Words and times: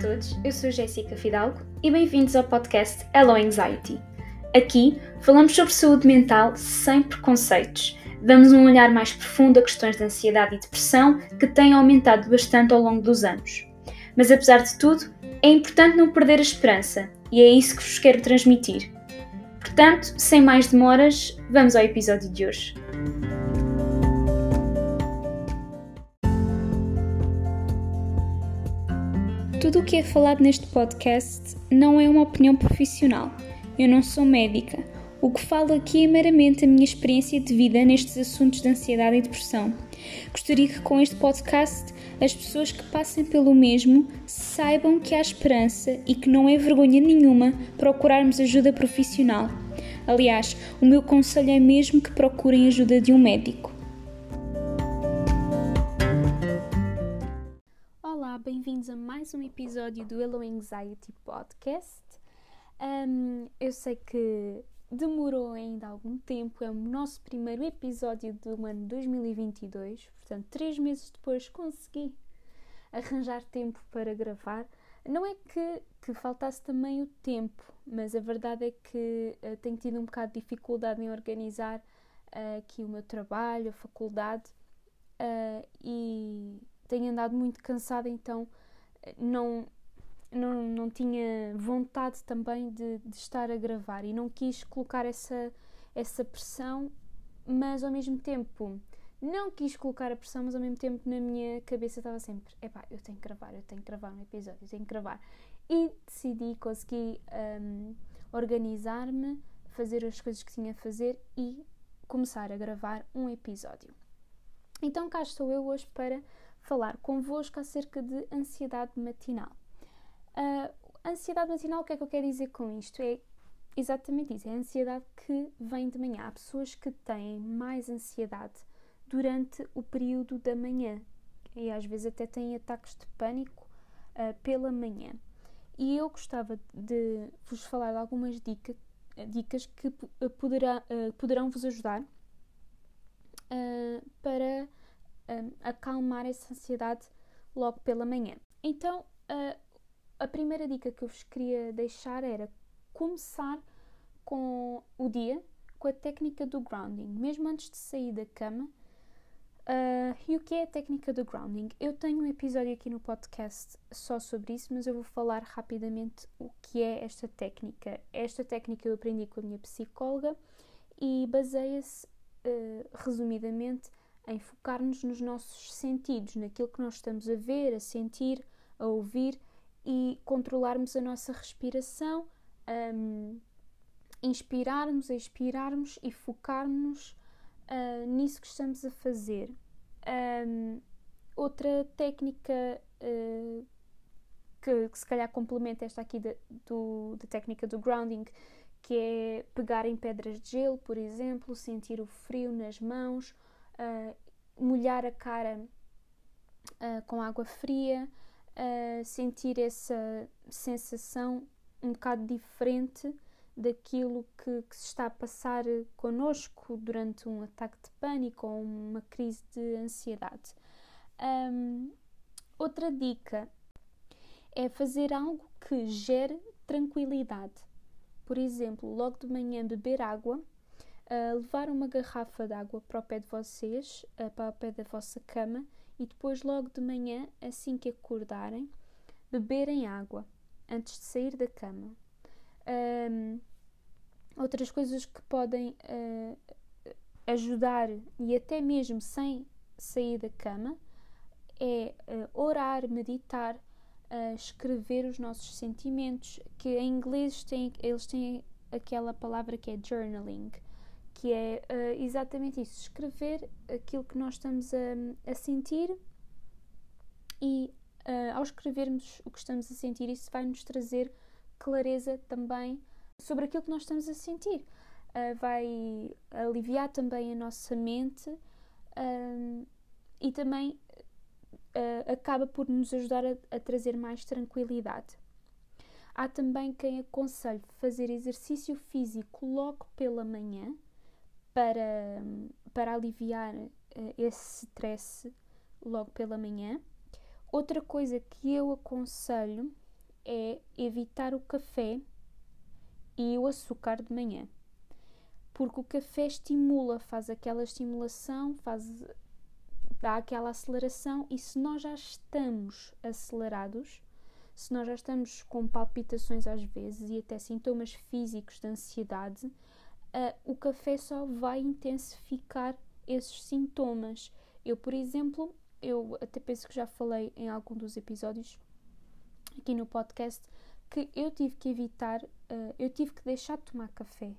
todos, 0.00 0.34
eu 0.42 0.50
sou 0.50 0.70
Jéssica 0.70 1.14
Fidalgo 1.14 1.60
e 1.82 1.90
bem-vindos 1.90 2.34
ao 2.34 2.42
podcast 2.42 3.04
Hello 3.14 3.32
Anxiety. 3.32 4.00
Aqui 4.56 4.98
falamos 5.20 5.54
sobre 5.54 5.74
saúde 5.74 6.06
mental 6.06 6.56
sem 6.56 7.02
preconceitos. 7.02 7.98
Damos 8.22 8.50
um 8.50 8.64
olhar 8.64 8.90
mais 8.90 9.12
profundo 9.12 9.58
a 9.58 9.62
questões 9.62 9.98
de 9.98 10.04
ansiedade 10.04 10.54
e 10.54 10.58
depressão 10.58 11.18
que 11.38 11.46
têm 11.46 11.74
aumentado 11.74 12.30
bastante 12.30 12.72
ao 12.72 12.80
longo 12.80 13.02
dos 13.02 13.24
anos. 13.24 13.66
Mas 14.16 14.30
apesar 14.30 14.62
de 14.62 14.78
tudo, 14.78 15.04
é 15.42 15.50
importante 15.50 15.98
não 15.98 16.10
perder 16.10 16.38
a 16.38 16.42
esperança 16.42 17.10
e 17.30 17.42
é 17.42 17.48
isso 17.50 17.76
que 17.76 17.82
vos 17.82 17.98
quero 17.98 18.22
transmitir. 18.22 18.90
Portanto, 19.60 20.14
sem 20.16 20.40
mais 20.40 20.68
demoras, 20.68 21.36
vamos 21.50 21.76
ao 21.76 21.84
episódio 21.84 22.30
de 22.30 22.46
hoje. 22.46 22.74
Tudo 29.60 29.80
o 29.80 29.84
que 29.84 29.96
é 29.96 30.02
falado 30.02 30.40
neste 30.40 30.66
podcast 30.68 31.54
não 31.70 32.00
é 32.00 32.08
uma 32.08 32.22
opinião 32.22 32.56
profissional. 32.56 33.30
Eu 33.78 33.88
não 33.88 34.02
sou 34.02 34.24
médica. 34.24 34.82
O 35.20 35.30
que 35.30 35.42
falo 35.42 35.74
aqui 35.74 36.02
é 36.02 36.08
meramente 36.08 36.64
a 36.64 36.66
minha 36.66 36.82
experiência 36.82 37.38
de 37.38 37.54
vida 37.54 37.84
nestes 37.84 38.16
assuntos 38.16 38.62
de 38.62 38.68
ansiedade 38.70 39.16
e 39.16 39.20
depressão. 39.20 39.70
Gostaria 40.32 40.66
que 40.66 40.80
com 40.80 40.98
este 40.98 41.14
podcast 41.14 41.92
as 42.18 42.32
pessoas 42.32 42.72
que 42.72 42.82
passem 42.84 43.22
pelo 43.22 43.54
mesmo 43.54 44.08
saibam 44.24 44.98
que 44.98 45.14
há 45.14 45.20
esperança 45.20 46.00
e 46.06 46.14
que 46.14 46.30
não 46.30 46.48
é 46.48 46.56
vergonha 46.56 46.98
nenhuma 46.98 47.52
procurarmos 47.76 48.40
ajuda 48.40 48.72
profissional. 48.72 49.50
Aliás, 50.06 50.56
o 50.80 50.86
meu 50.86 51.02
conselho 51.02 51.50
é 51.50 51.60
mesmo 51.60 52.00
que 52.00 52.12
procurem 52.12 52.66
ajuda 52.66 52.98
de 52.98 53.12
um 53.12 53.18
médico. 53.18 53.69
Episódio 59.90 60.04
do 60.04 60.22
Hello 60.22 60.40
Anxiety 60.40 61.12
Podcast. 61.24 62.04
Um, 62.80 63.48
eu 63.58 63.72
sei 63.72 63.96
que 63.96 64.64
demorou 64.88 65.50
ainda 65.50 65.88
algum 65.88 66.16
tempo, 66.18 66.62
é 66.62 66.70
o 66.70 66.74
nosso 66.74 67.20
primeiro 67.22 67.64
episódio 67.64 68.32
do 68.34 68.64
ano 68.66 68.86
2022, 68.86 70.08
portanto, 70.20 70.46
três 70.48 70.78
meses 70.78 71.10
depois 71.10 71.48
consegui 71.48 72.14
arranjar 72.92 73.42
tempo 73.44 73.82
para 73.90 74.14
gravar. 74.14 74.64
Não 75.08 75.26
é 75.26 75.34
que, 75.34 75.82
que 76.02 76.14
faltasse 76.14 76.62
também 76.62 77.02
o 77.02 77.06
tempo, 77.20 77.62
mas 77.84 78.14
a 78.14 78.20
verdade 78.20 78.66
é 78.66 78.70
que 78.70 79.36
uh, 79.42 79.56
tenho 79.56 79.76
tido 79.76 79.98
um 79.98 80.04
bocado 80.04 80.32
de 80.32 80.40
dificuldade 80.40 81.02
em 81.02 81.10
organizar 81.10 81.80
uh, 81.80 82.58
aqui 82.58 82.84
o 82.84 82.88
meu 82.88 83.02
trabalho, 83.02 83.70
a 83.70 83.72
faculdade 83.72 84.50
uh, 85.20 85.66
e 85.82 86.60
tenho 86.86 87.10
andado 87.10 87.34
muito 87.34 87.60
cansada, 87.60 88.08
então 88.08 88.46
não, 89.16 89.66
não, 90.30 90.62
não 90.62 90.90
tinha 90.90 91.54
vontade 91.56 92.22
também 92.24 92.70
de, 92.70 92.98
de 92.98 93.16
estar 93.16 93.50
a 93.50 93.56
gravar 93.56 94.04
e 94.04 94.12
não 94.12 94.28
quis 94.28 94.62
colocar 94.64 95.04
essa, 95.04 95.52
essa 95.94 96.24
pressão, 96.24 96.90
mas 97.46 97.82
ao 97.82 97.90
mesmo 97.90 98.18
tempo 98.18 98.80
não 99.20 99.50
quis 99.50 99.76
colocar 99.76 100.10
a 100.10 100.16
pressão, 100.16 100.44
mas 100.44 100.54
ao 100.54 100.60
mesmo 100.60 100.76
tempo 100.76 101.08
na 101.08 101.20
minha 101.20 101.60
cabeça 101.62 102.00
estava 102.00 102.18
sempre: 102.18 102.54
epá, 102.62 102.84
eu 102.90 102.98
tenho 102.98 103.18
que 103.18 103.28
gravar, 103.28 103.54
eu 103.54 103.62
tenho 103.62 103.82
que 103.82 103.86
gravar 103.86 104.12
um 104.12 104.22
episódio, 104.22 104.58
eu 104.62 104.68
tenho 104.68 104.82
que 104.84 104.88
gravar. 104.88 105.20
E 105.68 105.92
decidi, 106.06 106.56
consegui 106.56 107.20
um, 107.60 107.94
organizar-me, 108.32 109.42
fazer 109.68 110.04
as 110.04 110.20
coisas 110.20 110.42
que 110.42 110.52
tinha 110.52 110.72
a 110.72 110.74
fazer 110.74 111.20
e 111.36 111.64
começar 112.08 112.50
a 112.50 112.56
gravar 112.56 113.06
um 113.14 113.28
episódio. 113.28 113.94
Então 114.82 115.08
cá 115.08 115.22
estou 115.22 115.52
eu 115.52 115.66
hoje 115.66 115.86
para 115.92 116.22
falar 116.62 116.96
convosco 116.98 117.60
acerca 117.60 118.02
de 118.02 118.26
ansiedade 118.32 118.98
matinal. 118.98 119.59
Uh, 120.36 120.72
ansiedade 121.04 121.50
matinal, 121.50 121.80
o 121.80 121.84
que 121.84 121.92
é 121.92 121.96
que 121.96 122.02
eu 122.02 122.06
quero 122.06 122.26
dizer 122.26 122.48
com 122.48 122.78
isto? 122.78 123.02
É 123.02 123.18
exatamente 123.76 124.34
isso, 124.34 124.48
é 124.48 124.52
a 124.52 124.56
ansiedade 124.56 125.04
que 125.16 125.52
vem 125.58 125.88
de 125.88 125.98
manhã. 125.98 126.26
Há 126.26 126.32
pessoas 126.32 126.74
que 126.74 126.90
têm 126.90 127.38
mais 127.38 127.88
ansiedade 127.88 128.60
durante 129.06 129.66
o 129.74 129.82
período 129.82 130.38
da 130.38 130.54
manhã 130.54 131.00
e 131.54 131.70
às 131.70 131.84
vezes 131.84 132.06
até 132.06 132.26
têm 132.26 132.54
ataques 132.54 132.94
de 132.94 133.06
pânico 133.18 133.66
uh, 134.14 134.34
pela 134.42 134.70
manhã. 134.70 135.12
E 135.76 135.96
eu 135.96 136.08
gostava 136.08 136.60
de 136.72 137.28
vos 137.46 137.64
falar 137.64 137.92
de 137.92 137.98
algumas 137.98 138.40
dica, 138.40 138.74
dicas 139.28 139.66
que 139.66 139.90
poderá, 140.38 140.82
uh, 140.90 141.12
poderão 141.14 141.50
vos 141.50 141.64
ajudar 141.64 142.02
uh, 142.02 144.10
para 144.22 144.68
acalmar 145.62 146.26
essa 146.26 146.52
ansiedade 146.52 147.06
logo 147.54 147.78
pela 147.80 148.04
manhã. 148.04 148.34
Então, 148.64 149.04
a 150.20 150.28
primeira 150.28 150.68
dica 150.68 150.92
que 150.92 151.02
eu 151.02 151.08
vos 151.08 151.22
queria 151.24 151.72
deixar 151.72 152.22
era 152.22 152.48
começar 152.92 153.58
com 154.24 154.82
o 154.98 155.08
dia 155.08 155.42
com 155.78 155.88
a 155.88 155.92
técnica 155.94 156.46
do 156.46 156.60
grounding, 156.60 157.06
mesmo 157.06 157.48
antes 157.48 157.70
de 157.70 157.76
sair 157.78 158.12
da 158.12 158.26
cama. 158.26 158.68
Uh, 159.60 160.14
e 160.28 160.36
o 160.36 160.40
que 160.40 160.54
é 160.54 160.64
a 160.64 160.66
técnica 160.66 161.10
do 161.10 161.24
grounding? 161.24 161.70
Eu 161.80 161.94
tenho 161.94 162.18
um 162.18 162.26
episódio 162.26 162.72
aqui 162.72 162.90
no 162.90 163.00
podcast 163.00 163.78
só 163.90 164.18
sobre 164.18 164.52
isso, 164.52 164.74
mas 164.74 164.86
eu 164.86 164.92
vou 164.92 165.02
falar 165.02 165.42
rapidamente 165.42 166.28
o 166.38 166.50
que 166.60 166.82
é 166.82 167.02
esta 167.02 167.26
técnica. 167.26 167.98
Esta 168.12 168.44
técnica 168.44 168.86
eu 168.86 168.94
aprendi 168.94 169.26
com 169.26 169.40
a 169.40 169.42
minha 169.42 169.58
psicóloga 169.58 170.36
e 171.00 171.26
baseia-se, 171.30 172.06
uh, 172.06 172.86
resumidamente, 172.92 173.90
em 174.28 174.38
focar-nos 174.38 175.02
nos 175.02 175.20
nossos 175.20 175.72
sentidos, 175.72 176.36
naquilo 176.36 176.68
que 176.68 176.82
nós 176.82 176.96
estamos 176.96 177.26
a 177.26 177.36
ver, 177.36 177.74
a 177.74 177.80
sentir, 177.80 178.44
a 178.78 178.86
ouvir 178.86 179.40
e 179.84 180.20
controlarmos 180.24 180.94
a 180.96 181.00
nossa 181.00 181.32
respiração, 181.32 182.26
um, 182.94 183.40
inspirarmos, 184.22 185.10
expirarmos 185.10 185.98
e 186.02 186.12
focarmos 186.12 187.16
uh, 187.70 188.06
nisso 188.06 188.40
que 188.40 188.46
estamos 188.46 188.84
a 188.84 188.90
fazer. 188.90 189.50
Um, 190.46 190.80
outra 191.36 191.86
técnica 191.96 192.80
uh, 193.00 193.66
que, 194.60 194.88
que, 194.88 194.98
se 194.98 195.06
calhar 195.06 195.28
complementa 195.30 195.84
esta 195.84 196.02
aqui 196.02 196.20
da, 196.20 196.34
do, 196.66 197.16
da 197.18 197.26
técnica 197.26 197.66
do 197.66 197.78
grounding, 197.78 198.24
que 198.82 198.96
é 198.96 199.44
pegar 199.54 199.86
em 199.86 199.96
pedras 199.96 200.40
de 200.40 200.50
gelo, 200.50 200.78
por 200.78 200.98
exemplo, 200.98 201.54
sentir 201.54 202.00
o 202.00 202.06
frio 202.06 202.52
nas 202.52 202.80
mãos, 202.80 203.34
uh, 203.78 204.14
molhar 204.58 205.04
a 205.06 205.10
cara 205.10 205.60
uh, 206.74 207.02
com 207.06 207.22
água 207.22 207.44
fria, 207.44 208.08
uh, 208.60 209.04
sentir 209.04 209.58
essa 209.58 210.28
sensação 210.48 211.46
um 211.82 211.92
bocado 211.92 212.26
diferente 212.26 213.14
daquilo 213.56 214.26
que, 214.36 214.62
que, 214.62 214.76
se 214.76 214.86
está 214.86 215.06
a 215.06 215.10
passar 215.10 215.64
connosco 215.96 216.76
durante 216.76 217.28
um 217.28 217.42
ataque 217.42 217.76
de 217.82 217.90
pânico 217.92 218.46
ou 218.46 218.62
uma 218.62 219.02
crise 219.02 219.42
de 219.52 219.76
ansiedade. 219.76 220.54
Um, 221.20 221.90
outra 222.58 222.90
dica 222.90 223.48
é 224.52 224.68
fazer 224.68 225.12
algo 225.12 225.48
que 225.60 225.86
gere 225.88 226.38
tranquilidade. 226.66 227.54
Por 228.24 228.38
exemplo, 228.38 228.94
logo 228.94 229.18
de 229.18 229.26
manhã 229.26 229.66
beber 229.66 230.00
água 230.00 230.36
uh, 230.36 231.36
levar 231.36 231.68
uma 231.68 231.88
garrafa 231.88 232.46
de 232.46 232.54
água 232.54 232.80
para 232.86 233.00
o 233.00 233.02
pé 233.02 233.18
de 233.18 233.26
vocês, 233.26 234.04
uh, 234.18 234.30
para 234.30 234.50
o 234.50 234.52
pé 234.52 234.70
da 234.70 234.84
vossa 234.84 235.20
cama 235.26 235.64
e 236.00 236.06
depois, 236.06 236.42
logo 236.42 236.70
de 236.70 236.80
manhã, 236.80 237.28
assim 237.42 237.76
que 237.76 237.90
acordarem, 237.90 238.70
beberem 239.30 239.86
água 239.86 240.26
antes 240.66 240.98
de 240.98 241.04
sair 241.04 241.36
da 241.36 241.46
cama. 241.46 241.94
Um, 242.66 243.38
outras 244.34 244.70
coisas 244.70 245.04
que 245.04 245.20
podem 245.22 245.76
uh, 245.84 246.38
ajudar 247.26 247.90
e 248.18 248.34
até 248.34 248.62
mesmo 248.62 248.98
sem 248.98 249.46
sair 249.76 250.16
da 250.16 250.30
cama 250.30 250.74
é 251.60 251.94
uh, 252.08 252.30
orar, 252.32 252.88
meditar, 252.88 253.56
uh, 253.56 254.34
escrever 254.34 255.04
os 255.04 255.18
nossos 255.18 255.54
sentimentos, 255.54 256.40
que 256.56 256.78
em 256.78 256.88
inglês 256.88 257.44
têm, 257.44 257.74
eles 257.82 258.06
têm 258.06 258.42
aquela 258.72 259.12
palavra 259.12 259.58
que 259.58 259.70
é 259.70 259.78
journaling, 259.82 260.50
que 261.14 261.32
é 261.32 261.62
uh, 261.70 262.02
exatamente 262.02 262.60
isso, 262.60 262.80
escrever 262.80 263.48
aquilo 263.72 264.04
que 264.04 264.16
nós 264.16 264.34
estamos 264.34 264.72
a, 264.72 265.30
a 265.30 265.34
sentir 265.34 265.94
e 267.40 267.72
uh, 268.06 268.36
ao 268.36 268.42
escrevermos 268.42 269.20
o 269.24 269.30
que 269.30 269.38
estamos 269.38 269.70
a 269.70 269.74
sentir, 269.74 270.08
isso 270.08 270.30
vai 270.30 270.44
nos 270.44 270.64
trazer 270.64 271.12
clareza 271.58 272.18
também 272.28 272.80
sobre 273.18 273.44
aquilo 273.44 273.62
que 273.62 273.70
nós 273.70 273.82
estamos 273.82 274.08
a 274.08 274.14
sentir. 274.14 274.64
Uh, 275.10 275.34
vai 275.36 276.10
aliviar 276.30 276.88
também 276.88 277.32
a 277.32 277.34
nossa 277.34 277.74
mente 277.74 278.32
e 280.20 280.30
também 280.32 280.78
acaba 282.06 282.46
por 282.46 282.68
nos 282.68 282.92
ajudar 282.92 283.24
a, 283.24 283.36
a 283.50 283.58
trazer 283.58 283.96
mais 283.96 284.24
tranquilidade. 284.24 285.18
Há 286.14 286.28
também 286.28 286.72
quem 286.72 286.98
aconselhe 286.98 287.62
fazer 287.78 288.10
exercício 288.10 288.74
físico 288.76 289.46
logo 289.46 289.86
pela 289.96 290.24
manhã, 290.24 290.74
para, 291.52 292.22
para 292.72 292.94
aliviar 292.94 293.54
uh, 293.54 293.70
esse 294.16 294.66
stress 294.66 295.32
logo 295.84 296.10
pela 296.10 296.38
manhã. 296.38 296.80
Outra 297.50 297.80
coisa 297.80 298.20
que 298.20 298.52
eu 298.54 298.72
aconselho 298.72 299.72
é 300.24 300.60
evitar 300.78 301.34
o 301.34 301.40
café 301.40 302.00
e 303.16 303.36
o 303.38 303.46
açúcar 303.46 304.02
de 304.02 304.12
manhã. 304.12 304.48
Porque 305.52 305.80
o 305.80 305.84
café 305.84 306.26
estimula, 306.26 306.98
faz 306.98 307.28
aquela 307.28 307.62
estimulação, 307.62 308.54
faz, 308.54 308.88
dá 310.00 310.16
aquela 310.16 310.50
aceleração, 310.50 311.26
e 311.28 311.36
se 311.38 311.58
nós 311.58 311.82
já 311.82 311.92
estamos 311.92 312.94
acelerados, 313.02 314.00
se 314.54 314.72
nós 314.72 314.86
já 314.86 314.94
estamos 314.94 315.42
com 315.42 315.66
palpitações 315.66 316.46
às 316.46 316.62
vezes 316.62 317.10
e 317.10 317.18
até 317.18 317.38
sintomas 317.38 317.92
físicos 317.92 318.60
de 318.60 318.68
ansiedade, 318.68 319.52
uh, 320.14 320.34
o 320.44 320.54
café 320.54 320.96
só 320.96 321.24
vai 321.24 321.60
intensificar 321.60 322.76
esses 323.06 323.42
sintomas. 323.42 324.32
Eu, 324.64 324.76
por 324.76 324.94
exemplo, 324.94 325.54
eu 325.80 326.16
até 326.20 326.38
penso 326.40 326.68
que 326.68 326.74
já 326.74 326.86
falei 326.86 327.32
em 327.36 327.48
algum 327.48 327.74
dos 327.76 327.96
episódios 327.96 328.58
aqui 329.58 329.74
no 329.74 329.86
podcast 329.86 330.42
que 330.88 331.08
eu 331.14 331.30
tive 331.30 331.54
que 331.56 331.68
evitar, 331.68 332.22
uh, 332.22 332.74
eu 332.78 332.90
tive 332.90 333.12
que 333.12 333.22
deixar 333.24 333.56
de 333.56 333.64
tomar 333.64 333.88
café. 333.90 334.34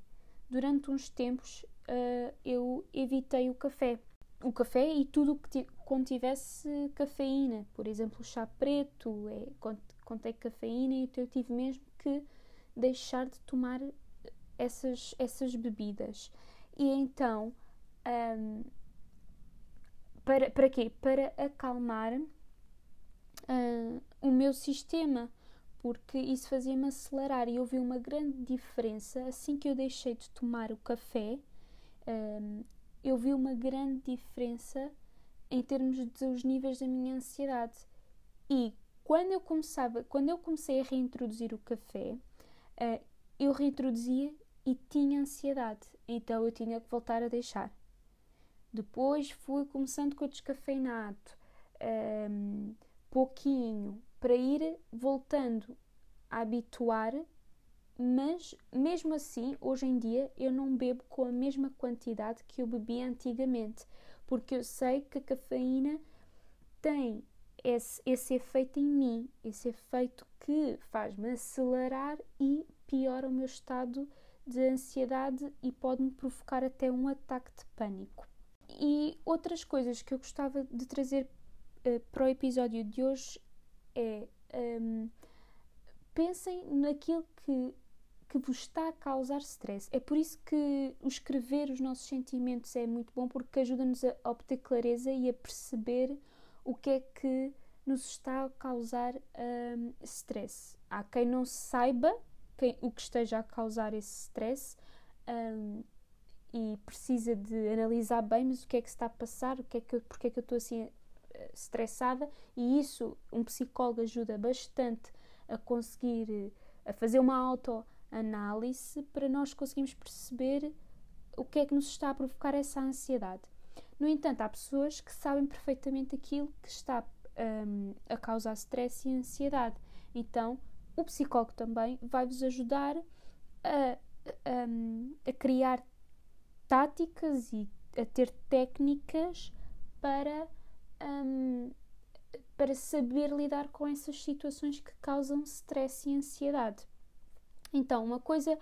Durante 0.49 0.91
uns 0.91 1.09
tempos 1.09 1.63
uh, 1.87 2.33
eu 2.43 2.85
evitei 2.93 3.49
o 3.49 3.55
café. 3.55 3.97
O 4.43 4.51
café 4.51 4.91
e 4.93 5.05
tudo 5.05 5.39
que 5.49 5.65
contivesse 5.85 6.91
cafeína, 6.95 7.65
por 7.73 7.87
exemplo, 7.87 8.23
chá 8.23 8.47
preto 8.47 9.29
é, 9.29 9.47
contém 10.03 10.33
cafeína, 10.33 10.95
então 10.95 11.23
eu 11.23 11.27
tive 11.27 11.53
mesmo 11.53 11.83
que 11.99 12.23
deixar 12.75 13.27
de 13.27 13.39
tomar 13.41 13.79
essas, 14.61 15.15
essas 15.17 15.55
bebidas. 15.55 16.31
E 16.77 16.87
então, 16.87 17.51
um, 18.37 18.63
para, 20.23 20.51
para 20.51 20.69
quê? 20.69 20.91
Para 21.01 21.33
acalmar 21.35 22.13
uh, 22.13 24.03
o 24.21 24.31
meu 24.31 24.53
sistema, 24.53 25.31
porque 25.79 26.19
isso 26.19 26.47
fazia-me 26.47 26.87
acelerar 26.87 27.49
e 27.49 27.57
vi 27.65 27.79
uma 27.79 27.97
grande 27.97 28.37
diferença 28.43 29.23
assim 29.25 29.57
que 29.57 29.67
eu 29.67 29.75
deixei 29.75 30.15
de 30.15 30.29
tomar 30.29 30.71
o 30.71 30.77
café. 30.77 31.39
Um, 32.07 32.63
eu 33.03 33.17
vi 33.17 33.33
uma 33.33 33.55
grande 33.55 34.15
diferença 34.15 34.91
em 35.49 35.63
termos 35.63 35.97
dos 36.19 36.43
níveis 36.43 36.79
da 36.79 36.87
minha 36.87 37.15
ansiedade. 37.15 37.75
E 38.47 38.75
quando 39.03 39.31
eu 39.31 39.41
começava, 39.41 40.03
quando 40.03 40.29
eu 40.29 40.37
comecei 40.37 40.79
a 40.81 40.83
reintroduzir 40.83 41.51
o 41.51 41.57
café, 41.57 42.15
uh, 42.79 43.01
eu 43.39 43.51
reintroduzia 43.53 44.31
e 44.65 44.75
tinha 44.89 45.21
ansiedade, 45.21 45.87
então 46.07 46.45
eu 46.45 46.51
tinha 46.51 46.79
que 46.79 46.89
voltar 46.89 47.23
a 47.23 47.27
deixar. 47.27 47.71
Depois 48.73 49.31
fui 49.31 49.65
começando 49.65 50.15
com 50.15 50.25
o 50.25 50.29
descafeinado, 50.29 51.17
um, 52.29 52.73
pouquinho, 53.09 54.01
para 54.19 54.35
ir 54.35 54.79
voltando 54.91 55.75
a 56.29 56.41
habituar, 56.41 57.13
mas 57.97 58.55
mesmo 58.71 59.13
assim, 59.13 59.57
hoje 59.59 59.85
em 59.85 59.97
dia, 59.97 60.31
eu 60.37 60.51
não 60.51 60.75
bebo 60.75 61.03
com 61.09 61.25
a 61.25 61.31
mesma 61.31 61.71
quantidade 61.77 62.43
que 62.45 62.61
eu 62.61 62.67
bebia 62.67 63.07
antigamente, 63.07 63.85
porque 64.25 64.55
eu 64.55 64.63
sei 64.63 65.01
que 65.01 65.17
a 65.17 65.21
cafeína 65.21 65.99
tem 66.81 67.23
esse, 67.63 68.01
esse 68.05 68.35
efeito 68.35 68.79
em 68.79 68.85
mim, 68.85 69.29
esse 69.43 69.69
efeito 69.69 70.25
que 70.39 70.77
faz-me 70.89 71.31
acelerar 71.31 72.17
e 72.39 72.65
piora 72.87 73.27
o 73.27 73.31
meu 73.31 73.45
estado 73.45 74.07
de 74.45 74.59
ansiedade 74.67 75.51
e 75.61 75.71
pode-me 75.71 76.11
provocar 76.11 76.63
até 76.63 76.91
um 76.91 77.07
ataque 77.07 77.51
de 77.57 77.65
pânico. 77.75 78.27
E 78.69 79.17
outras 79.25 79.63
coisas 79.63 80.01
que 80.01 80.13
eu 80.13 80.17
gostava 80.17 80.63
de 80.71 80.85
trazer 80.85 81.27
uh, 81.85 81.99
para 82.11 82.25
o 82.25 82.27
episódio 82.27 82.83
de 82.83 83.03
hoje 83.03 83.39
é 83.95 84.27
um, 84.53 85.09
pensem 86.13 86.65
naquilo 86.73 87.25
que, 87.45 87.73
que 88.29 88.37
vos 88.37 88.59
está 88.59 88.89
a 88.89 88.93
causar 88.93 89.39
stress. 89.39 89.89
É 89.91 89.99
por 89.99 90.17
isso 90.17 90.39
que 90.45 90.95
o 91.01 91.07
escrever 91.07 91.69
os 91.69 91.79
nossos 91.79 92.07
sentimentos 92.07 92.75
é 92.75 92.87
muito 92.87 93.13
bom 93.13 93.27
porque 93.27 93.59
ajuda-nos 93.59 94.03
a 94.03 94.15
obter 94.29 94.57
clareza 94.57 95.11
e 95.11 95.29
a 95.29 95.33
perceber 95.33 96.17
o 96.63 96.75
que 96.75 96.89
é 96.89 96.99
que 96.99 97.53
nos 97.85 98.05
está 98.05 98.45
a 98.45 98.49
causar 98.49 99.15
um, 99.15 99.93
stress. 100.03 100.77
Há 100.89 101.03
quem 101.03 101.25
não 101.25 101.45
saiba 101.45 102.13
quem, 102.61 102.77
o 102.79 102.91
que 102.91 103.01
esteja 103.01 103.39
a 103.39 103.43
causar 103.43 103.91
esse 103.91 104.25
stress 104.25 104.77
um, 105.27 105.83
e 106.53 106.77
precisa 106.85 107.35
de 107.35 107.69
analisar 107.69 108.21
bem, 108.21 108.45
mas 108.45 108.63
o 108.63 108.67
que 108.67 108.77
é 108.77 108.81
que 108.81 108.89
está 108.89 109.07
a 109.07 109.09
passar, 109.09 109.59
o 109.59 109.63
que 109.63 109.77
é 109.77 109.81
que 109.81 109.99
porque 110.01 110.27
é 110.27 110.29
que 110.29 110.37
eu 110.37 110.41
estou 110.41 110.57
assim 110.57 110.87
eh, 111.33 111.49
estressada 111.51 112.29
e 112.55 112.79
isso 112.79 113.17
um 113.33 113.43
psicólogo 113.43 114.01
ajuda 114.01 114.37
bastante 114.37 115.11
a 115.47 115.57
conseguir 115.57 116.29
eh, 116.29 116.51
a 116.85 116.93
fazer 116.93 117.19
uma 117.19 117.35
autoanálise 117.35 119.01
para 119.11 119.27
nós 119.27 119.55
conseguirmos 119.55 119.95
perceber 119.95 120.71
o 121.35 121.43
que 121.43 121.59
é 121.59 121.65
que 121.65 121.73
nos 121.73 121.87
está 121.87 122.11
a 122.11 122.13
provocar 122.13 122.53
essa 122.53 122.79
ansiedade. 122.79 123.41
No 123.99 124.07
entanto, 124.07 124.41
há 124.41 124.49
pessoas 124.49 125.01
que 125.01 125.11
sabem 125.11 125.47
perfeitamente 125.47 126.15
aquilo 126.15 126.53
que 126.61 126.69
está 126.69 127.03
um, 127.65 127.95
a 128.09 128.17
causar 128.17 128.53
stress 128.53 129.07
e 129.07 129.15
ansiedade. 129.15 129.75
Então, 130.13 130.59
o 130.95 131.03
psicólogo 131.03 131.53
também 131.53 131.99
vai-vos 132.01 132.43
ajudar 132.43 132.97
a, 133.63 133.97
a, 134.45 135.29
a 135.29 135.33
criar 135.33 135.83
táticas 136.67 137.51
e 137.51 137.69
a 137.97 138.05
ter 138.05 138.31
técnicas 138.49 139.51
para, 139.99 140.47
um, 141.01 141.71
para 142.55 142.73
saber 142.73 143.31
lidar 143.31 143.67
com 143.69 143.87
essas 143.87 144.23
situações 144.23 144.79
que 144.79 144.91
causam 145.01 145.43
stress 145.43 146.09
e 146.09 146.15
ansiedade. 146.15 146.87
Então, 147.73 148.03
uma 148.03 148.19
coisa 148.19 148.57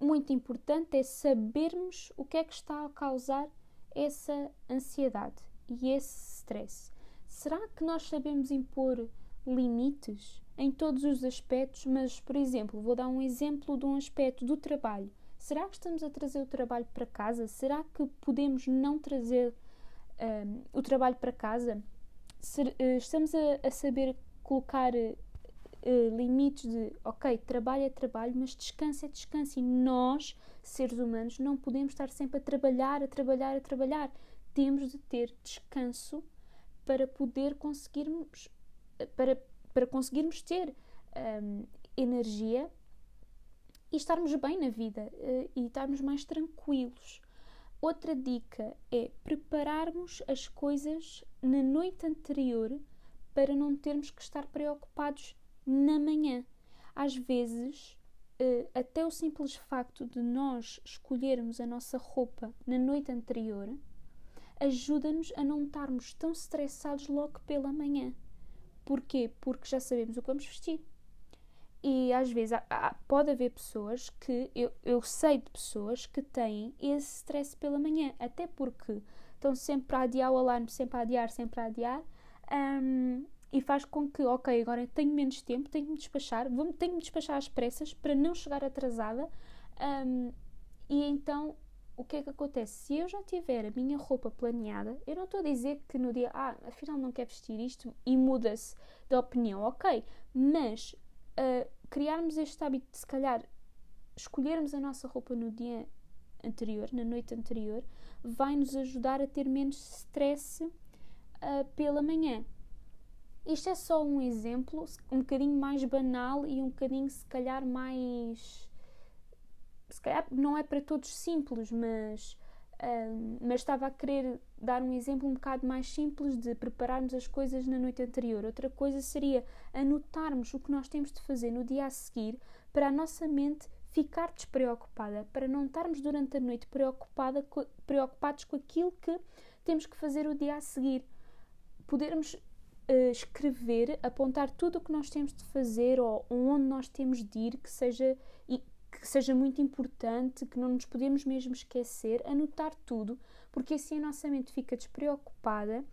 muito 0.00 0.32
importante 0.32 0.96
é 0.96 1.02
sabermos 1.02 2.12
o 2.16 2.24
que 2.24 2.36
é 2.36 2.44
que 2.44 2.52
está 2.52 2.84
a 2.84 2.90
causar 2.90 3.48
essa 3.94 4.50
ansiedade 4.68 5.42
e 5.68 5.90
esse 5.90 6.38
stress. 6.38 6.92
Será 7.26 7.68
que 7.68 7.84
nós 7.84 8.02
sabemos 8.02 8.50
impor 8.50 9.08
limites 9.46 10.43
em 10.56 10.70
todos 10.70 11.04
os 11.04 11.24
aspectos? 11.24 11.86
Mas, 11.86 12.20
por 12.20 12.36
exemplo, 12.36 12.80
vou 12.80 12.94
dar 12.94 13.08
um 13.08 13.20
exemplo 13.20 13.76
de 13.76 13.86
um 13.86 13.96
aspecto 13.96 14.44
do 14.44 14.56
trabalho. 14.56 15.10
Será 15.36 15.68
que 15.68 15.76
estamos 15.76 16.02
a 16.02 16.08
trazer 16.08 16.40
o 16.40 16.46
trabalho 16.46 16.86
para 16.94 17.04
casa? 17.04 17.46
Será 17.46 17.84
que 17.92 18.06
podemos 18.20 18.66
não 18.66 18.98
trazer 18.98 19.52
um, 20.18 20.62
o 20.72 20.80
trabalho 20.80 21.16
para 21.16 21.32
casa? 21.32 21.82
Ser, 22.40 22.68
uh, 22.68 22.96
estamos 22.96 23.34
a, 23.34 23.66
a, 23.66 23.70
saber 23.70 24.16
colocar 24.42 24.92
uh, 24.94 26.16
limites 26.16 26.70
de, 26.70 26.92
ok, 27.04 27.36
trabalho 27.38 27.82
é 27.82 27.90
trabalho, 27.90 28.32
mas 28.36 28.56
descanso 28.56 29.04
é 29.04 29.08
descanso. 29.08 29.58
E 29.58 29.62
nós, 29.62 30.34
seres 30.62 30.98
humanos, 30.98 31.38
não 31.38 31.56
podemos 31.56 31.92
estar 31.92 32.08
sempre 32.10 32.38
a 32.38 32.40
trabalhar, 32.40 33.02
a 33.02 33.08
trabalhar, 33.08 33.56
a 33.56 33.60
trabalhar. 33.60 34.10
Temos 34.54 34.92
de 34.92 34.98
ter 34.98 35.34
descanso 35.42 36.24
para 36.86 37.06
poder 37.06 37.54
conseguirmos 37.56 38.48
para, 39.16 39.36
para 39.74 39.86
conseguirmos 39.86 40.40
ter 40.40 40.74
um, 41.42 41.66
energia 41.96 42.70
e 43.92 43.96
estarmos 43.96 44.34
bem 44.36 44.58
na 44.58 44.70
vida 44.70 45.12
uh, 45.12 45.50
e 45.54 45.66
estarmos 45.66 46.00
mais 46.00 46.24
tranquilos. 46.24 47.20
Outra 47.80 48.14
dica 48.14 48.74
é 48.90 49.10
prepararmos 49.22 50.22
as 50.26 50.48
coisas 50.48 51.22
na 51.42 51.62
noite 51.62 52.06
anterior 52.06 52.80
para 53.34 53.54
não 53.54 53.76
termos 53.76 54.10
que 54.10 54.22
estar 54.22 54.46
preocupados 54.46 55.36
na 55.66 55.98
manhã. 55.98 56.44
Às 56.94 57.16
vezes, 57.16 57.98
uh, 58.40 58.68
até 58.74 59.04
o 59.04 59.10
simples 59.10 59.56
facto 59.56 60.06
de 60.06 60.22
nós 60.22 60.80
escolhermos 60.84 61.60
a 61.60 61.66
nossa 61.66 61.98
roupa 61.98 62.54
na 62.66 62.78
noite 62.78 63.12
anterior 63.12 63.68
ajuda-nos 64.60 65.32
a 65.36 65.44
não 65.44 65.64
estarmos 65.64 66.14
tão 66.14 66.32
estressados 66.32 67.08
logo 67.08 67.40
pela 67.40 67.72
manhã. 67.72 68.14
Porquê? 68.84 69.30
Porque 69.40 69.68
já 69.68 69.80
sabemos 69.80 70.16
o 70.16 70.20
que 70.20 70.26
vamos 70.26 70.46
vestir. 70.46 70.80
E 71.82 72.12
às 72.14 72.32
vezes 72.32 72.54
há, 72.54 72.64
há, 72.70 72.94
pode 73.06 73.30
haver 73.30 73.50
pessoas 73.50 74.08
que, 74.08 74.50
eu, 74.54 74.72
eu 74.82 75.02
sei 75.02 75.38
de 75.38 75.50
pessoas 75.50 76.06
que 76.06 76.22
têm 76.22 76.74
esse 76.80 77.16
stress 77.16 77.54
pela 77.54 77.78
manhã, 77.78 78.14
até 78.18 78.46
porque 78.46 79.02
estão 79.34 79.54
sempre 79.54 79.94
a 79.94 80.00
adiar 80.00 80.32
o 80.32 80.38
alarme, 80.38 80.70
sempre 80.70 80.96
a 80.96 81.02
adiar, 81.02 81.30
sempre 81.30 81.60
a 81.60 81.66
adiar, 81.66 82.02
um, 82.50 83.26
e 83.52 83.60
faz 83.60 83.84
com 83.84 84.08
que, 84.10 84.24
ok, 84.24 84.62
agora 84.62 84.86
tenho 84.94 85.12
menos 85.12 85.42
tempo, 85.42 85.68
tenho 85.68 85.84
que 85.84 85.92
me 85.92 85.98
despachar, 85.98 86.48
vou, 86.48 86.72
tenho 86.72 86.92
que 86.92 86.96
me 86.96 87.02
despachar 87.02 87.36
às 87.36 87.50
pressas 87.50 87.92
para 87.92 88.14
não 88.14 88.34
chegar 88.34 88.64
atrasada, 88.64 89.28
um, 90.06 90.32
e 90.88 91.04
então 91.04 91.54
o 91.96 92.04
que 92.04 92.16
é 92.16 92.22
que 92.22 92.30
acontece? 92.30 92.72
Se 92.72 92.96
eu 92.96 93.08
já 93.08 93.22
tiver 93.22 93.66
a 93.66 93.70
minha 93.70 93.96
roupa 93.96 94.30
planeada, 94.30 94.98
eu 95.06 95.14
não 95.14 95.24
estou 95.24 95.40
a 95.40 95.42
dizer 95.42 95.82
que 95.88 95.98
no 95.98 96.12
dia, 96.12 96.30
ah, 96.34 96.56
afinal 96.66 96.98
não 96.98 97.12
quer 97.12 97.26
vestir 97.26 97.58
isto 97.60 97.94
e 98.04 98.16
muda-se 98.16 98.74
de 99.08 99.16
opinião, 99.16 99.62
ok, 99.62 100.04
mas 100.32 100.94
uh, 101.38 101.68
criarmos 101.88 102.36
este 102.36 102.62
hábito 102.64 102.86
de 102.90 102.98
se 102.98 103.06
calhar 103.06 103.44
escolhermos 104.16 104.74
a 104.74 104.80
nossa 104.80 105.06
roupa 105.08 105.34
no 105.34 105.50
dia 105.50 105.86
anterior, 106.42 106.88
na 106.92 107.04
noite 107.04 107.34
anterior, 107.34 107.82
vai 108.22 108.56
nos 108.56 108.74
ajudar 108.76 109.20
a 109.20 109.26
ter 109.26 109.48
menos 109.48 109.76
stress 109.98 110.62
uh, 110.64 110.72
pela 111.76 112.02
manhã. 112.02 112.44
Isto 113.46 113.68
é 113.68 113.74
só 113.74 114.02
um 114.02 114.20
exemplo, 114.20 114.86
um 115.12 115.18
bocadinho 115.18 115.58
mais 115.58 115.84
banal 115.84 116.46
e 116.46 116.62
um 116.62 116.68
bocadinho, 116.68 117.08
se 117.10 117.24
calhar, 117.26 117.64
mais. 117.64 118.68
Se 119.88 120.00
calhar 120.00 120.26
não 120.30 120.56
é 120.56 120.62
para 120.62 120.80
todos 120.80 121.14
simples, 121.14 121.70
mas. 121.70 122.36
Um, 122.82 123.38
mas 123.40 123.60
estava 123.60 123.86
a 123.86 123.90
querer 123.90 124.40
dar 124.60 124.82
um 124.82 124.92
exemplo 124.92 125.28
um 125.28 125.34
bocado 125.34 125.64
mais 125.64 125.88
simples 125.88 126.36
de 126.36 126.56
prepararmos 126.56 127.14
as 127.14 127.26
coisas 127.26 127.66
na 127.68 127.78
noite 127.78 128.02
anterior. 128.02 128.44
Outra 128.44 128.68
coisa 128.68 129.00
seria 129.00 129.44
anotarmos 129.72 130.52
o 130.52 130.58
que 130.58 130.72
nós 130.72 130.88
temos 130.88 131.12
de 131.12 131.20
fazer 131.22 131.52
no 131.52 131.62
dia 131.62 131.86
a 131.86 131.90
seguir 131.90 132.36
para 132.72 132.88
a 132.88 132.92
nossa 132.92 133.28
mente 133.28 133.68
ficar 133.94 134.32
despreocupada, 134.32 135.26
para 135.32 135.46
não 135.46 135.66
estarmos 135.66 136.00
durante 136.00 136.36
a 136.36 136.40
noite 136.40 136.66
preocupada, 136.66 137.46
preocupados 137.86 138.42
com 138.44 138.56
aquilo 138.56 138.90
que 139.00 139.20
temos 139.64 139.86
que 139.86 139.96
fazer 139.96 140.26
o 140.26 140.34
dia 140.34 140.56
a 140.56 140.60
seguir. 140.60 141.04
Podermos 141.86 142.34
uh, 142.34 143.10
escrever, 143.12 144.00
apontar 144.02 144.50
tudo 144.50 144.78
o 144.78 144.80
que 144.80 144.90
nós 144.90 145.08
temos 145.08 145.32
de 145.32 145.44
fazer 145.44 146.00
ou 146.00 146.26
onde 146.28 146.64
nós 146.64 146.88
temos 146.88 147.22
de 147.22 147.38
ir, 147.38 147.56
que 147.56 147.70
seja, 147.70 148.18
que 148.98 149.06
seja 149.06 149.34
muito 149.34 149.60
importante, 149.60 150.46
que 150.46 150.58
não 150.58 150.68
nos 150.70 150.84
podemos 150.84 151.24
mesmo 151.24 151.52
esquecer, 151.52 152.22
anotar 152.26 152.74
tudo, 152.86 153.18
porque 153.50 153.74
assim 153.74 153.98
a 153.98 154.00
nossa 154.00 154.28
mente 154.28 154.52
fica 154.52 154.76
despreocupada, 154.76 155.84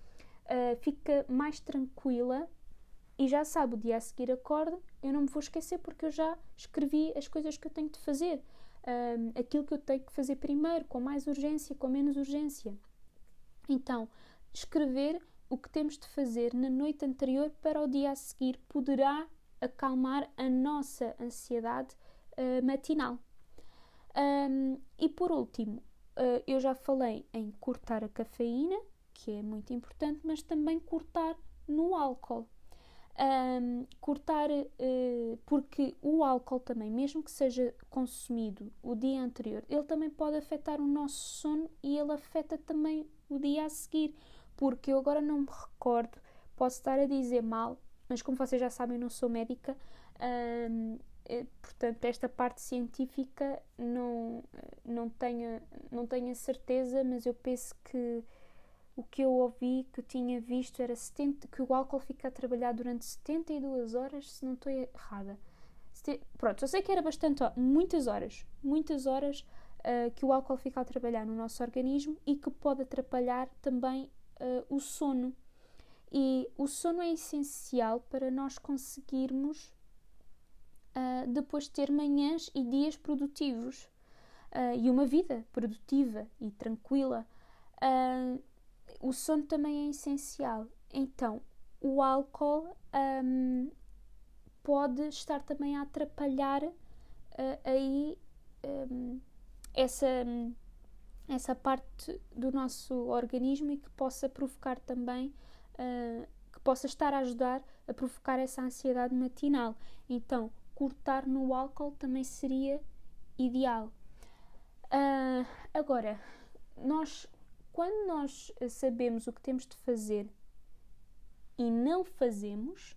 uh, 0.46 0.76
fica 0.82 1.26
mais 1.28 1.60
tranquila 1.60 2.50
e 3.18 3.28
já 3.28 3.44
sabe, 3.46 3.76
o 3.76 3.78
dia 3.78 3.98
a 3.98 4.02
seguir 4.02 4.32
acorda, 4.32 4.80
eu 5.04 5.14
não 5.14 5.22
me 5.22 5.28
vou 5.28 5.40
esquecer 5.40 5.78
porque 5.80 6.06
eu 6.06 6.12
já 6.12 6.38
escrevi 6.58 7.14
as 7.16 7.28
coisas 7.28 7.58
que 7.58 7.68
eu 7.68 7.72
tenho 7.72 7.90
de 7.90 8.00
fazer, 8.00 8.42
um, 8.88 9.40
aquilo 9.40 9.64
que 9.64 9.74
eu 9.74 9.78
tenho 9.78 10.02
que 10.02 10.12
fazer 10.12 10.38
primeiro, 10.38 10.86
com 10.86 11.00
mais 11.00 11.28
urgência, 11.28 11.76
com 11.76 11.88
menos 11.88 12.18
urgência. 12.18 12.76
Então, 13.70 14.10
escrever 14.54 15.22
o 15.50 15.58
que 15.58 15.70
temos 15.70 15.98
de 15.98 16.08
fazer 16.08 16.54
na 16.54 16.70
noite 16.70 17.06
anterior 17.06 17.52
para 17.62 17.82
o 17.82 17.88
dia 17.88 18.12
a 18.12 18.16
seguir 18.16 18.58
poderá 18.68 19.28
acalmar 19.60 20.28
a 20.36 20.50
nossa 20.50 21.16
ansiedade 21.20 21.96
uh, 22.38 22.66
matinal. 22.66 23.18
Um, 24.16 24.78
e 25.00 25.08
por 25.10 25.32
último, 25.32 25.82
uh, 26.18 26.44
eu 26.46 26.60
já 26.60 26.76
falei 26.76 27.26
em 27.34 27.52
cortar 27.60 28.04
a 28.04 28.10
cafeína, 28.10 28.78
que 29.14 29.32
é 29.32 29.42
muito 29.42 29.74
importante, 29.74 30.22
mas 30.24 30.42
também 30.42 30.80
cortar 30.80 31.36
no 31.68 31.96
álcool. 31.96 32.48
Um, 33.20 33.86
cortar, 34.00 34.50
uh, 34.50 35.38
porque 35.46 35.96
o 36.02 36.24
álcool 36.24 36.60
também, 36.60 36.90
mesmo 36.90 37.22
que 37.22 37.32
seja 37.32 37.74
consumido 37.90 38.72
o 38.82 38.96
dia 38.96 39.22
anterior, 39.22 39.64
ele 39.70 39.84
também 39.84 40.10
pode 40.10 40.38
afetar 40.38 40.80
o 40.80 40.88
nosso 40.88 41.16
sono 41.16 41.70
e 41.84 41.98
ele 41.98 42.12
afeta 42.14 42.58
também 42.58 43.08
o 43.30 43.38
dia 43.38 43.66
a 43.66 43.70
seguir. 43.70 44.16
Porque 44.56 44.92
eu 44.92 45.00
agora 45.00 45.22
não 45.22 45.40
me 45.40 45.48
recordo, 45.48 46.20
posso 46.56 46.78
estar 46.78 47.00
a 47.00 47.06
dizer 47.06 47.42
mal, 47.42 47.80
mas 48.08 48.22
como 48.22 48.38
vocês 48.38 48.60
já 48.60 48.70
sabem, 48.70 48.96
eu 48.96 49.02
não 49.02 49.10
sou 49.10 49.30
médica, 49.30 49.76
um, 50.70 50.98
portanto, 51.62 52.06
esta 52.06 52.28
parte 52.28 52.62
científica 52.62 53.62
não, 53.78 54.44
não, 54.84 55.10
tenho, 55.10 55.62
não 55.92 56.06
tenho 56.06 56.32
a 56.32 56.36
certeza, 56.36 57.04
mas 57.04 57.26
eu 57.26 57.34
penso 57.34 57.74
que 57.84 58.24
o 58.96 59.04
que 59.04 59.22
eu 59.22 59.32
ouvi, 59.32 59.88
que 59.92 60.02
eu 60.02 60.04
tinha 60.04 60.40
visto, 60.42 60.82
era 60.82 60.96
70, 60.96 61.48
que 61.48 61.62
o 61.62 61.74
álcool 61.74 62.00
fica 62.00 62.28
a 62.28 62.32
trabalhar 62.32 62.74
durante 62.74 63.06
72 63.06 63.96
horas, 63.96 64.32
se 64.32 64.46
não 64.46 64.54
estou 64.54 64.72
errada. 64.72 65.40
Pronto, 66.38 66.64
eu 66.64 66.68
sei 66.68 66.82
que 66.82 66.92
era 66.92 67.02
bastante, 67.02 67.44
muitas 67.56 68.08
horas, 68.08 68.46
muitas 68.64 69.06
horas 69.06 69.46
uh, 69.80 70.12
que 70.16 70.26
o 70.26 70.34
álcool 70.34 70.58
fica 70.58 70.82
a 70.82 70.86
trabalhar 70.86 71.26
no 71.26 71.36
nosso 71.36 71.62
organismo 71.62 72.18
e 72.26 72.36
que 72.36 72.50
pode 72.50 72.82
atrapalhar 72.82 73.48
também 73.62 74.10
uh, 74.40 74.76
o 74.76 74.80
sono. 74.80 75.34
E 76.12 76.50
o 76.58 76.68
sono 76.68 77.02
é 77.02 77.12
essencial 77.14 78.02
para 78.10 78.30
nós 78.30 78.58
conseguirmos 78.58 79.72
uh, 80.96 81.28
depois 81.28 81.68
ter 81.68 81.92
manhãs 81.92 82.50
e 82.54 82.64
dias 82.64 82.98
produtivos 82.98 83.90
e 84.78 84.90
uma 84.90 85.06
vida 85.06 85.46
produtiva 85.54 86.28
e 86.42 86.52
tranquila 86.52 87.26
o 89.02 89.12
sono 89.12 89.44
também 89.44 89.88
é 89.88 89.90
essencial. 89.90 90.68
Então, 90.94 91.42
o 91.80 92.02
álcool 92.02 92.76
um, 93.24 93.72
pode 94.64 95.02
estar 95.08 95.42
também 95.42 95.76
a 95.76 95.82
atrapalhar 95.82 96.64
uh, 96.64 96.74
aí 97.64 98.18
um, 98.92 99.20
essa, 99.74 100.08
essa 101.28 101.56
parte 101.56 102.20
do 102.36 102.52
nosso 102.52 102.94
organismo 102.94 103.72
e 103.72 103.78
que 103.78 103.90
possa 103.92 104.30
provocar 104.30 104.80
também, 104.80 105.34
uh, 105.74 106.28
que 106.52 106.60
possa 106.60 106.86
estar 106.86 107.14
a 107.14 107.20
ajudar 107.20 107.64
a 107.88 107.94
provocar 107.94 108.38
essa 108.38 108.62
ansiedade 108.62 109.16
matinal. 109.16 109.76
Então, 110.08 110.52
cortar 110.82 111.28
no 111.28 111.54
álcool 111.54 111.92
também 111.92 112.24
seria 112.24 112.82
ideal. 113.38 113.94
Uh, 114.86 115.46
agora, 115.72 116.20
nós 116.76 117.28
quando 117.72 118.08
nós 118.08 118.52
eh, 118.60 118.68
sabemos 118.68 119.28
o 119.28 119.32
que 119.32 119.42
temos 119.42 119.68
de 119.68 119.76
fazer 119.78 120.28
e 121.56 121.70
não 121.70 122.04
fazemos, 122.04 122.94